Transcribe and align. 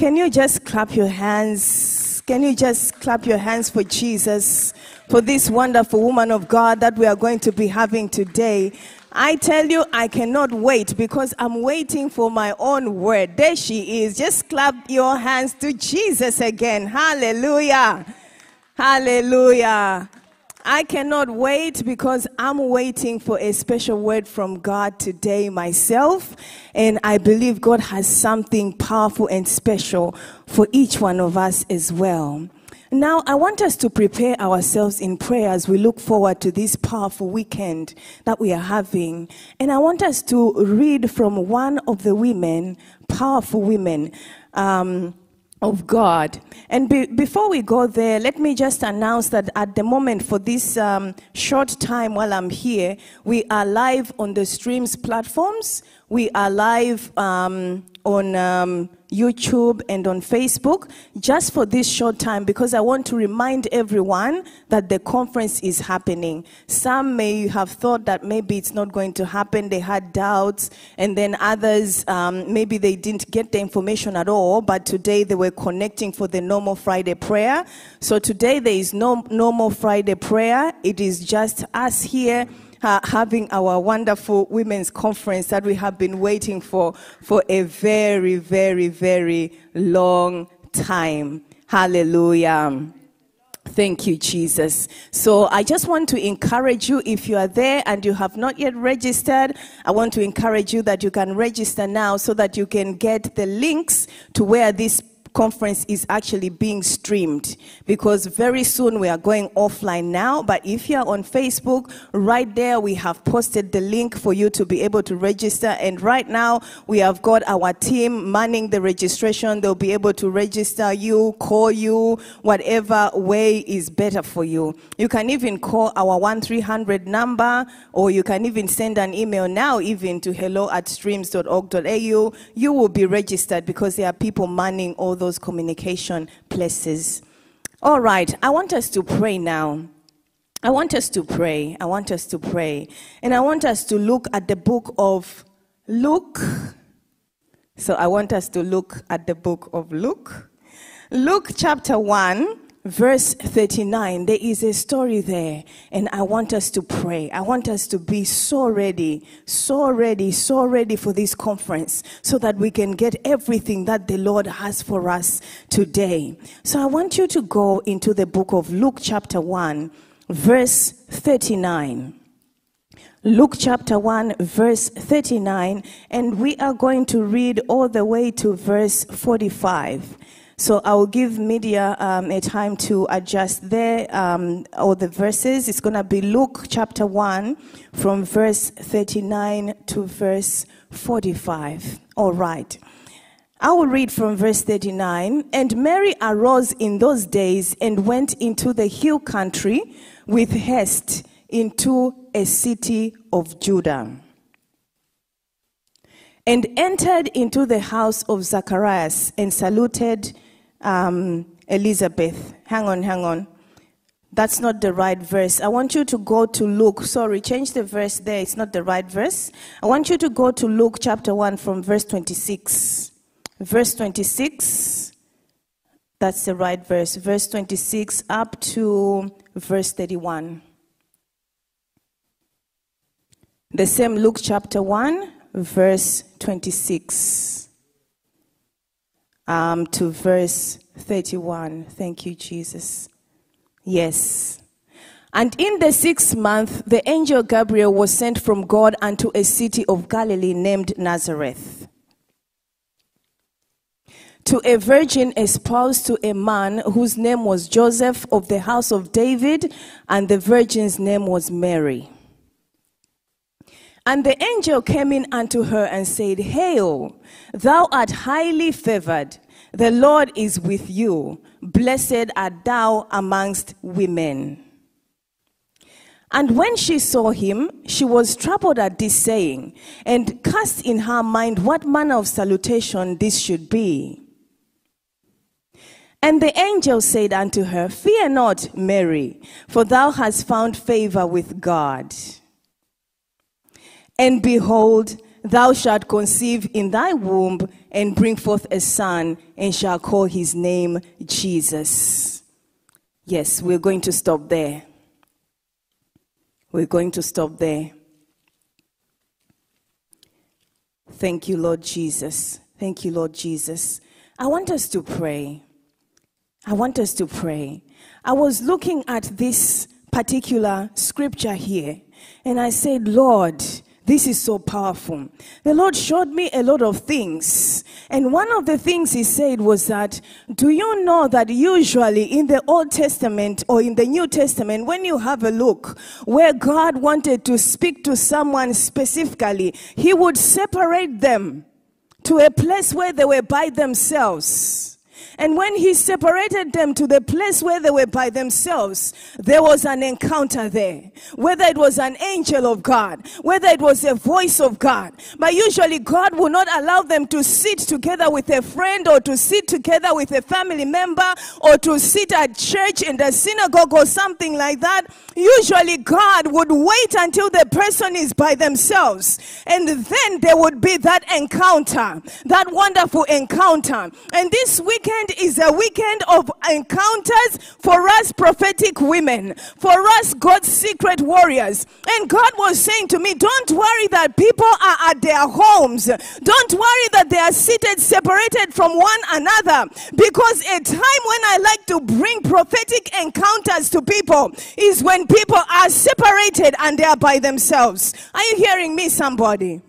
Can 0.01 0.15
you 0.15 0.31
just 0.31 0.65
clap 0.65 0.95
your 0.95 1.09
hands? 1.09 2.23
Can 2.25 2.41
you 2.41 2.55
just 2.55 2.99
clap 3.01 3.27
your 3.27 3.37
hands 3.37 3.69
for 3.69 3.83
Jesus, 3.83 4.73
for 5.07 5.21
this 5.21 5.47
wonderful 5.47 6.01
woman 6.01 6.31
of 6.31 6.47
God 6.47 6.79
that 6.79 6.97
we 6.97 7.05
are 7.05 7.15
going 7.15 7.37
to 7.41 7.51
be 7.51 7.67
having 7.67 8.09
today? 8.09 8.71
I 9.11 9.35
tell 9.35 9.67
you, 9.67 9.85
I 9.93 10.07
cannot 10.07 10.51
wait 10.51 10.97
because 10.97 11.35
I'm 11.37 11.61
waiting 11.61 12.09
for 12.09 12.31
my 12.31 12.55
own 12.57 12.95
word. 12.95 13.37
There 13.37 13.55
she 13.55 14.01
is. 14.01 14.17
Just 14.17 14.49
clap 14.49 14.73
your 14.89 15.17
hands 15.17 15.53
to 15.59 15.71
Jesus 15.71 16.41
again. 16.41 16.87
Hallelujah. 16.87 18.03
Hallelujah. 18.73 20.09
I 20.65 20.83
cannot 20.83 21.29
wait 21.29 21.83
because 21.85 22.27
I'm 22.37 22.69
waiting 22.69 23.19
for 23.19 23.39
a 23.39 23.51
special 23.51 23.99
word 23.99 24.27
from 24.27 24.59
God 24.59 24.99
today 24.99 25.49
myself. 25.49 26.35
And 26.73 26.99
I 27.03 27.17
believe 27.17 27.61
God 27.61 27.79
has 27.79 28.07
something 28.07 28.73
powerful 28.73 29.27
and 29.27 29.47
special 29.47 30.15
for 30.47 30.67
each 30.71 30.99
one 30.99 31.19
of 31.19 31.37
us 31.37 31.65
as 31.69 31.91
well. 31.91 32.49
Now, 32.93 33.23
I 33.25 33.35
want 33.35 33.61
us 33.61 33.77
to 33.77 33.89
prepare 33.89 34.35
ourselves 34.41 34.99
in 34.99 35.17
prayer 35.17 35.49
as 35.49 35.67
we 35.67 35.77
look 35.77 35.99
forward 35.99 36.41
to 36.41 36.51
this 36.51 36.75
powerful 36.75 37.29
weekend 37.29 37.93
that 38.25 38.39
we 38.39 38.51
are 38.51 38.61
having. 38.61 39.29
And 39.61 39.71
I 39.71 39.77
want 39.77 40.03
us 40.03 40.21
to 40.23 40.53
read 40.65 41.09
from 41.09 41.47
one 41.47 41.79
of 41.87 42.03
the 42.03 42.13
women, 42.13 42.77
powerful 43.07 43.61
women. 43.61 44.11
Um, 44.53 45.13
of 45.61 45.85
God. 45.85 46.39
And 46.69 46.89
be, 46.89 47.05
before 47.05 47.49
we 47.49 47.61
go 47.61 47.85
there, 47.87 48.19
let 48.19 48.39
me 48.39 48.55
just 48.55 48.81
announce 48.83 49.29
that 49.29 49.49
at 49.55 49.75
the 49.75 49.83
moment, 49.83 50.23
for 50.23 50.39
this 50.39 50.77
um, 50.77 51.13
short 51.33 51.69
time 51.79 52.15
while 52.15 52.33
I'm 52.33 52.49
here, 52.49 52.97
we 53.23 53.43
are 53.51 53.65
live 53.65 54.11
on 54.17 54.33
the 54.33 54.45
streams 54.45 54.95
platforms. 54.95 55.83
We 56.09 56.29
are 56.31 56.49
live 56.49 57.15
um, 57.17 57.85
on 58.05 58.35
um, 58.35 58.89
YouTube 59.11 59.81
and 59.89 60.07
on 60.07 60.21
Facebook 60.21 60.89
just 61.19 61.53
for 61.53 61.65
this 61.65 61.87
short 61.87 62.17
time 62.17 62.45
because 62.45 62.73
I 62.73 62.79
want 62.79 63.05
to 63.07 63.15
remind 63.15 63.67
everyone 63.71 64.45
that 64.69 64.87
the 64.87 64.99
conference 64.99 65.59
is 65.61 65.79
happening. 65.81 66.45
Some 66.67 67.17
may 67.17 67.47
have 67.47 67.69
thought 67.69 68.05
that 68.05 68.23
maybe 68.23 68.57
it's 68.57 68.73
not 68.73 68.91
going 68.91 69.13
to 69.13 69.25
happen, 69.25 69.69
they 69.69 69.79
had 69.79 70.13
doubts, 70.13 70.69
and 70.97 71.17
then 71.17 71.35
others, 71.39 72.07
um, 72.07 72.51
maybe 72.51 72.77
they 72.77 72.95
didn't 72.95 73.29
get 73.31 73.51
the 73.51 73.59
information 73.59 74.15
at 74.15 74.29
all, 74.29 74.61
but 74.61 74.85
today 74.85 75.23
they 75.23 75.35
were 75.35 75.51
connecting 75.51 76.13
for 76.13 76.27
the 76.27 76.39
normal 76.39 76.75
Friday 76.75 77.15
prayer. 77.15 77.65
So 77.99 78.17
today 78.17 78.59
there 78.59 78.73
is 78.73 78.93
no 78.93 79.25
normal 79.29 79.71
Friday 79.71 80.15
prayer, 80.15 80.73
it 80.83 81.01
is 81.01 81.25
just 81.25 81.65
us 81.73 82.01
here 82.01 82.47
uh, 82.83 82.99
having 83.03 83.49
our 83.51 83.79
wonderful 83.79 84.47
women's 84.49 84.89
conference 84.89 85.47
that 85.47 85.63
we 85.63 85.75
have 85.75 85.97
been 85.97 86.19
waiting 86.19 86.61
for 86.61 86.93
for 87.21 87.43
a 87.49 87.63
very, 87.63 88.35
very, 88.35 88.87
very 88.87 89.57
long 89.73 90.49
time. 90.73 91.43
Hallelujah. 91.67 92.91
Thank 93.65 94.07
you, 94.07 94.17
Jesus. 94.17 94.87
So 95.11 95.45
I 95.45 95.63
just 95.63 95.87
want 95.87 96.09
to 96.09 96.19
encourage 96.19 96.89
you 96.89 97.01
if 97.05 97.29
you 97.29 97.37
are 97.37 97.47
there 97.47 97.83
and 97.85 98.03
you 98.03 98.13
have 98.13 98.35
not 98.35 98.57
yet 98.57 98.75
registered, 98.75 99.55
I 99.85 99.91
want 99.91 100.13
to 100.13 100.21
encourage 100.21 100.73
you 100.73 100.81
that 100.81 101.03
you 101.03 101.11
can 101.11 101.35
register 101.35 101.87
now 101.87 102.17
so 102.17 102.33
that 102.33 102.57
you 102.57 102.65
can 102.65 102.95
get 102.95 103.35
the 103.35 103.45
links 103.45 104.07
to 104.33 104.43
where 104.43 104.71
this 104.71 105.01
conference 105.33 105.85
is 105.87 106.05
actually 106.09 106.49
being 106.49 106.83
streamed 106.83 107.55
because 107.85 108.25
very 108.25 108.63
soon 108.63 108.99
we 108.99 109.07
are 109.07 109.17
going 109.17 109.49
offline 109.49 110.05
now. 110.05 110.43
But 110.43 110.65
if 110.65 110.89
you're 110.89 111.07
on 111.07 111.23
Facebook, 111.23 111.91
right 112.11 112.53
there 112.53 112.79
we 112.79 112.93
have 112.95 113.23
posted 113.23 113.71
the 113.71 113.81
link 113.81 114.17
for 114.17 114.33
you 114.33 114.49
to 114.51 114.65
be 114.65 114.81
able 114.81 115.03
to 115.03 115.15
register. 115.15 115.77
And 115.79 116.01
right 116.01 116.27
now 116.27 116.61
we 116.87 116.99
have 116.99 117.21
got 117.21 117.43
our 117.47 117.73
team 117.73 118.31
manning 118.31 118.69
the 118.69 118.81
registration. 118.81 119.61
They'll 119.61 119.75
be 119.75 119.93
able 119.93 120.13
to 120.13 120.29
register 120.29 120.91
you, 120.93 121.35
call 121.39 121.71
you, 121.71 122.19
whatever 122.41 123.09
way 123.13 123.59
is 123.59 123.89
better 123.89 124.23
for 124.23 124.43
you. 124.43 124.75
You 124.97 125.07
can 125.07 125.29
even 125.29 125.59
call 125.59 125.93
our 125.95 126.17
1300 126.19 127.07
number 127.07 127.65
or 127.93 128.11
you 128.11 128.23
can 128.23 128.45
even 128.45 128.67
send 128.67 128.97
an 128.97 129.13
email 129.13 129.47
now 129.47 129.79
even 129.79 130.19
to 130.21 130.33
hello 130.33 130.69
at 130.71 130.87
streams.org.au. 130.87 132.33
You 132.55 132.73
will 132.73 132.89
be 132.89 133.05
registered 133.05 133.65
because 133.65 133.95
there 133.95 134.07
are 134.07 134.13
people 134.13 134.47
manning 134.47 134.93
all 134.95 135.15
those 135.21 135.39
communication 135.39 136.27
places. 136.49 137.21
All 137.81 138.01
right, 138.01 138.33
I 138.43 138.49
want 138.49 138.73
us 138.73 138.89
to 138.89 139.03
pray 139.03 139.37
now. 139.37 139.87
I 140.63 140.71
want 140.71 140.93
us 140.93 141.09
to 141.09 141.23
pray. 141.23 141.77
I 141.79 141.85
want 141.85 142.11
us 142.11 142.25
to 142.25 142.39
pray. 142.39 142.87
And 143.23 143.33
I 143.33 143.39
want 143.39 143.63
us 143.63 143.85
to 143.85 143.97
look 143.97 144.27
at 144.33 144.47
the 144.47 144.55
book 144.55 144.93
of 144.97 145.45
Luke. 145.87 146.39
So 147.77 147.93
I 147.93 148.07
want 148.07 148.33
us 148.33 148.49
to 148.49 148.61
look 148.63 149.03
at 149.09 149.27
the 149.27 149.35
book 149.35 149.69
of 149.73 149.91
Luke. 149.91 150.49
Luke 151.11 151.49
chapter 151.55 151.97
1, 151.99 152.59
verse 152.83 153.33
39, 153.33 154.25
there 154.25 154.37
is 154.41 154.63
a 154.63 154.73
story 154.73 155.21
there, 155.21 155.63
and 155.91 156.09
I 156.11 156.23
want 156.23 156.53
us 156.53 156.71
to 156.71 156.81
pray. 156.81 157.29
I 157.31 157.41
want 157.41 157.67
us 157.67 157.87
to 157.87 157.99
be 157.99 158.23
so 158.23 158.67
ready, 158.67 159.25
so 159.45 159.89
ready, 159.89 160.31
so 160.31 160.65
ready 160.65 160.95
for 160.95 161.13
this 161.13 161.35
conference 161.35 162.03
so 162.21 162.37
that 162.39 162.57
we 162.57 162.71
can 162.71 162.91
get 162.93 163.15
everything 163.25 163.85
that 163.85 164.07
the 164.07 164.17
Lord 164.17 164.47
has 164.47 164.81
for 164.81 165.09
us 165.09 165.41
today. 165.69 166.37
So 166.63 166.81
I 166.81 166.85
want 166.85 167.17
you 167.17 167.27
to 167.27 167.41
go 167.41 167.79
into 167.85 168.13
the 168.13 168.25
book 168.25 168.53
of 168.53 168.71
Luke, 168.71 168.99
chapter 169.01 169.39
1, 169.39 169.91
verse 170.29 170.91
39. 170.91 172.15
Luke 173.23 173.53
chapter 173.59 173.99
1, 173.99 174.33
verse 174.39 174.89
39, 174.89 175.83
and 176.09 176.39
we 176.39 176.55
are 176.57 176.73
going 176.73 177.05
to 177.05 177.21
read 177.23 177.61
all 177.67 177.87
the 177.87 178.03
way 178.03 178.31
to 178.31 178.55
verse 178.55 179.03
45. 179.03 180.17
So 180.61 180.79
I 180.85 180.93
will 180.93 181.07
give 181.07 181.39
media 181.39 181.95
um, 181.97 182.29
a 182.29 182.39
time 182.39 182.77
to 182.85 183.07
adjust 183.09 183.67
there 183.67 184.05
um, 184.15 184.63
all 184.73 184.93
the 184.93 185.07
verses. 185.07 185.67
It's 185.67 185.79
going 185.79 185.95
to 185.95 186.03
be 186.03 186.21
Luke 186.21 186.65
chapter 186.69 187.03
1 187.03 187.55
from 187.93 188.23
verse 188.23 188.69
39 188.69 189.73
to 189.87 190.05
verse 190.05 190.67
45. 190.91 191.99
All 192.15 192.33
right. 192.33 192.77
I 193.59 193.71
will 193.71 193.87
read 193.87 194.11
from 194.11 194.35
verse 194.35 194.61
39. 194.61 195.45
And 195.51 195.75
Mary 195.77 196.13
arose 196.21 196.73
in 196.73 196.99
those 196.99 197.25
days 197.25 197.75
and 197.81 198.05
went 198.05 198.33
into 198.33 198.71
the 198.71 198.85
hill 198.85 199.17
country 199.17 199.81
with 200.27 200.51
haste 200.51 201.25
into 201.49 202.13
a 202.35 202.45
city 202.45 203.15
of 203.33 203.59
Judah 203.59 204.11
and 206.45 206.67
entered 206.77 207.29
into 207.29 207.65
the 207.65 207.79
house 207.79 208.23
of 208.23 208.43
Zacharias 208.43 209.31
and 209.37 209.53
saluted 209.53 210.37
um, 210.81 211.45
Elizabeth. 211.67 212.53
Hang 212.65 212.87
on, 212.87 213.03
hang 213.03 213.23
on. 213.23 213.47
That's 214.33 214.59
not 214.59 214.79
the 214.79 214.93
right 214.93 215.21
verse. 215.21 215.59
I 215.59 215.67
want 215.67 215.93
you 215.93 216.05
to 216.05 216.17
go 216.17 216.45
to 216.45 216.65
Luke. 216.65 217.03
Sorry, 217.03 217.41
change 217.41 217.73
the 217.73 217.83
verse 217.83 218.19
there. 218.19 218.39
It's 218.41 218.55
not 218.55 218.71
the 218.71 218.81
right 218.83 219.09
verse. 219.09 219.51
I 219.83 219.87
want 219.87 220.09
you 220.09 220.17
to 220.17 220.29
go 220.29 220.51
to 220.51 220.67
Luke 220.67 220.97
chapter 221.01 221.35
1 221.35 221.57
from 221.57 221.83
verse 221.83 222.05
26. 222.05 223.11
Verse 223.59 223.93
26. 223.93 225.11
That's 226.19 226.45
the 226.45 226.55
right 226.55 226.85
verse. 226.85 227.15
Verse 227.15 227.47
26 227.47 228.23
up 228.29 228.59
to 228.61 229.29
verse 229.55 229.91
31. 229.91 230.61
The 233.73 233.85
same 233.85 234.15
Luke 234.15 234.39
chapter 234.41 234.81
1, 234.81 235.31
verse 235.53 236.23
26 236.39 237.70
um, 239.47 239.85
to 239.87 240.11
verse 240.11 240.79
31. 240.97 241.85
Thank 241.85 242.25
you, 242.25 242.35
Jesus. 242.35 243.09
Yes. 243.83 244.61
And 245.33 245.55
in 245.57 245.79
the 245.79 245.91
sixth 245.91 246.35
month, 246.35 246.83
the 246.85 247.07
angel 247.09 247.41
Gabriel 247.43 247.93
was 247.93 248.11
sent 248.11 248.41
from 248.41 248.65
God 248.67 248.95
unto 249.01 249.31
a 249.33 249.43
city 249.43 249.85
of 249.85 250.09
Galilee 250.09 250.53
named 250.53 250.97
Nazareth 250.97 251.87
to 254.45 254.61
a 254.65 254.75
virgin 254.77 255.33
espoused 255.37 256.05
to 256.07 256.17
a 256.23 256.33
man 256.33 256.79
whose 256.79 257.17
name 257.17 257.45
was 257.45 257.67
Joseph 257.67 258.25
of 258.31 258.47
the 258.47 258.59
house 258.59 258.91
of 258.91 259.11
David, 259.11 259.73
and 260.09 260.27
the 260.27 260.39
virgin's 260.39 260.99
name 260.99 261.27
was 261.27 261.51
Mary. 261.51 262.09
And 264.11 264.25
the 264.25 264.43
angel 264.43 264.81
came 264.81 265.13
in 265.13 265.25
unto 265.31 265.63
her 265.63 265.85
and 265.85 266.05
said, 266.05 266.37
Hail, 266.37 267.15
thou 267.53 267.87
art 267.93 268.11
highly 268.11 268.73
favored. 268.73 269.37
The 269.71 269.89
Lord 269.89 270.33
is 270.35 270.59
with 270.59 270.89
you. 270.89 271.41
Blessed 271.61 272.29
art 272.35 272.65
thou 272.65 273.07
amongst 273.09 273.73
women. 273.81 274.65
And 276.29 276.57
when 276.57 276.75
she 276.75 276.99
saw 276.99 277.31
him, 277.31 277.71
she 277.87 278.03
was 278.03 278.35
troubled 278.35 278.79
at 278.79 278.99
this 278.99 279.15
saying, 279.15 279.75
and 280.05 280.43
cast 280.43 280.85
in 280.85 280.99
her 280.99 281.23
mind 281.23 281.59
what 281.59 281.87
manner 281.87 282.17
of 282.17 282.27
salutation 282.27 283.17
this 283.17 283.39
should 283.39 283.69
be. 283.69 284.21
And 286.21 286.41
the 286.41 286.59
angel 286.59 286.99
said 286.99 287.31
unto 287.31 287.63
her, 287.63 287.87
Fear 287.87 288.27
not, 288.27 288.75
Mary, 288.75 289.41
for 289.69 289.85
thou 289.85 290.11
hast 290.11 290.45
found 290.49 290.75
favor 290.75 291.25
with 291.25 291.61
God. 291.61 292.13
And 294.21 294.39
behold, 294.39 295.19
thou 295.43 295.73
shalt 295.73 296.07
conceive 296.07 296.69
in 296.75 296.91
thy 296.91 297.11
womb 297.13 297.67
and 297.91 298.15
bring 298.15 298.35
forth 298.35 298.67
a 298.69 298.79
son, 298.79 299.35
and 299.57 299.73
shall 299.73 299.97
call 299.97 300.25
his 300.25 300.53
name 300.53 300.99
Jesus. 301.25 302.43
Yes, 303.25 303.63
we're 303.63 303.79
going 303.79 303.99
to 304.01 304.11
stop 304.11 304.47
there. 304.47 304.83
We're 306.71 306.85
going 306.85 307.09
to 307.11 307.23
stop 307.23 307.57
there. 307.57 307.93
Thank 311.13 311.47
you, 311.47 311.57
Lord 311.57 311.81
Jesus. 311.81 312.59
Thank 312.77 313.03
you, 313.03 313.11
Lord 313.11 313.33
Jesus. 313.33 314.01
I 314.37 314.45
want 314.45 314.69
us 314.69 314.87
to 314.89 315.01
pray. 315.01 315.63
I 316.67 316.73
want 316.73 316.99
us 316.99 317.15
to 317.15 317.25
pray. 317.25 317.81
I 318.23 318.33
was 318.33 318.61
looking 318.61 319.03
at 319.07 319.23
this 319.35 319.87
particular 320.11 320.91
scripture 320.93 321.55
here, 321.55 321.99
and 322.45 322.59
I 322.59 322.69
said, 322.69 323.07
Lord, 323.07 323.63
this 324.11 324.27
is 324.27 324.41
so 324.41 324.59
powerful. 324.59 325.29
The 325.63 325.73
Lord 325.73 325.95
showed 325.95 326.27
me 326.27 326.49
a 326.51 326.61
lot 326.63 326.81
of 326.81 326.97
things. 326.97 327.85
And 328.09 328.33
one 328.33 328.51
of 328.51 328.65
the 328.65 328.77
things 328.77 329.13
He 329.13 329.23
said 329.23 329.61
was 329.61 329.87
that, 329.87 330.19
Do 330.53 330.67
you 330.67 331.05
know 331.05 331.29
that 331.29 331.47
usually 331.47 332.25
in 332.25 332.47
the 332.47 332.61
Old 332.67 332.91
Testament 332.91 333.63
or 333.69 333.81
in 333.81 333.95
the 333.95 334.05
New 334.05 334.27
Testament, 334.27 334.85
when 334.85 335.05
you 335.05 335.17
have 335.17 335.45
a 335.45 335.49
look 335.49 335.97
where 336.25 336.51
God 336.51 336.97
wanted 336.97 337.45
to 337.45 337.57
speak 337.57 338.03
to 338.03 338.17
someone 338.17 338.73
specifically, 338.73 339.73
He 339.95 340.13
would 340.13 340.37
separate 340.37 341.21
them 341.21 341.65
to 342.23 342.39
a 342.39 342.51
place 342.51 342.93
where 342.93 343.13
they 343.13 343.23
were 343.23 343.41
by 343.41 343.69
themselves. 343.69 344.90
And 345.41 345.57
when 345.57 345.75
he 345.75 345.95
separated 345.95 346.71
them 346.71 346.93
to 346.93 347.07
the 347.07 347.19
place 347.19 347.63
where 347.63 347.79
they 347.79 347.89
were 347.89 348.05
by 348.05 348.29
themselves, 348.29 349.11
there 349.39 349.63
was 349.63 349.85
an 349.85 350.03
encounter 350.03 350.69
there. 350.69 351.11
Whether 351.33 351.63
it 351.63 351.79
was 351.79 351.97
an 351.97 352.15
angel 352.21 352.67
of 352.71 352.83
God, 352.83 353.27
whether 353.41 353.67
it 353.67 353.81
was 353.81 354.03
a 354.03 354.13
voice 354.13 354.59
of 354.59 354.77
God. 354.77 355.13
But 355.39 355.55
usually 355.55 355.97
God 355.97 356.37
will 356.37 356.51
not 356.51 356.67
allow 356.77 357.01
them 357.01 357.25
to 357.29 357.43
sit 357.43 357.79
together 357.79 358.29
with 358.29 358.51
a 358.51 358.61
friend 358.61 359.07
or 359.07 359.19
to 359.21 359.35
sit 359.35 359.67
together 359.67 360.13
with 360.13 360.31
a 360.31 360.43
family 360.43 360.85
member 360.85 361.33
or 361.61 361.75
to 361.79 361.99
sit 361.99 362.31
at 362.33 362.55
church 362.55 363.01
in 363.01 363.17
the 363.17 363.31
synagogue 363.31 363.93
or 363.93 364.05
something 364.05 364.55
like 364.55 364.79
that. 364.81 365.07
Usually 365.35 365.97
God 365.97 366.53
would 366.53 366.71
wait 366.71 367.15
until 367.17 367.49
the 367.49 367.65
person 367.71 368.15
is 368.15 368.31
by 368.31 368.53
themselves. 368.53 369.39
And 369.65 369.87
then 369.87 370.39
there 370.41 370.55
would 370.55 370.81
be 370.81 370.97
that 370.97 371.23
encounter, 371.35 372.21
that 372.45 372.71
wonderful 372.71 373.23
encounter. 373.23 374.11
And 374.33 374.51
this 374.51 374.79
weekend, 374.79 375.30
is 375.39 375.59
a 375.59 375.71
weekend 375.71 376.23
of 376.27 376.51
encounters 376.69 377.57
for 377.79 378.07
us 378.07 378.31
prophetic 378.31 378.99
women, 379.01 379.53
for 379.77 379.91
us 380.19 380.33
God's 380.33 380.67
secret 380.67 381.21
warriors. 381.21 381.85
And 382.07 382.29
God 382.29 382.51
was 382.57 382.79
saying 382.79 383.07
to 383.09 383.19
me, 383.19 383.33
Don't 383.33 383.71
worry 383.71 384.07
that 384.07 384.37
people 384.37 384.65
are 384.65 384.97
at 385.09 385.21
their 385.21 385.47
homes. 385.47 386.05
Don't 386.05 386.73
worry 386.73 387.07
that 387.13 387.27
they 387.29 387.37
are 387.39 387.51
seated 387.51 387.99
separated 387.99 388.73
from 388.73 388.97
one 388.97 389.19
another. 389.31 389.89
Because 390.15 390.61
a 390.61 390.79
time 390.79 391.21
when 391.25 391.41
I 391.45 391.59
like 391.63 391.85
to 391.87 392.01
bring 392.01 392.41
prophetic 392.41 393.13
encounters 393.21 393.89
to 393.91 394.01
people 394.01 394.51
is 394.77 395.03
when 395.03 395.27
people 395.27 395.57
are 395.57 395.89
separated 395.89 396.75
and 396.79 396.97
they 396.97 397.03
are 397.03 397.17
by 397.17 397.39
themselves. 397.39 398.13
Are 398.33 398.43
you 398.43 398.57
hearing 398.57 398.95
me, 398.95 399.09
somebody? 399.09 399.81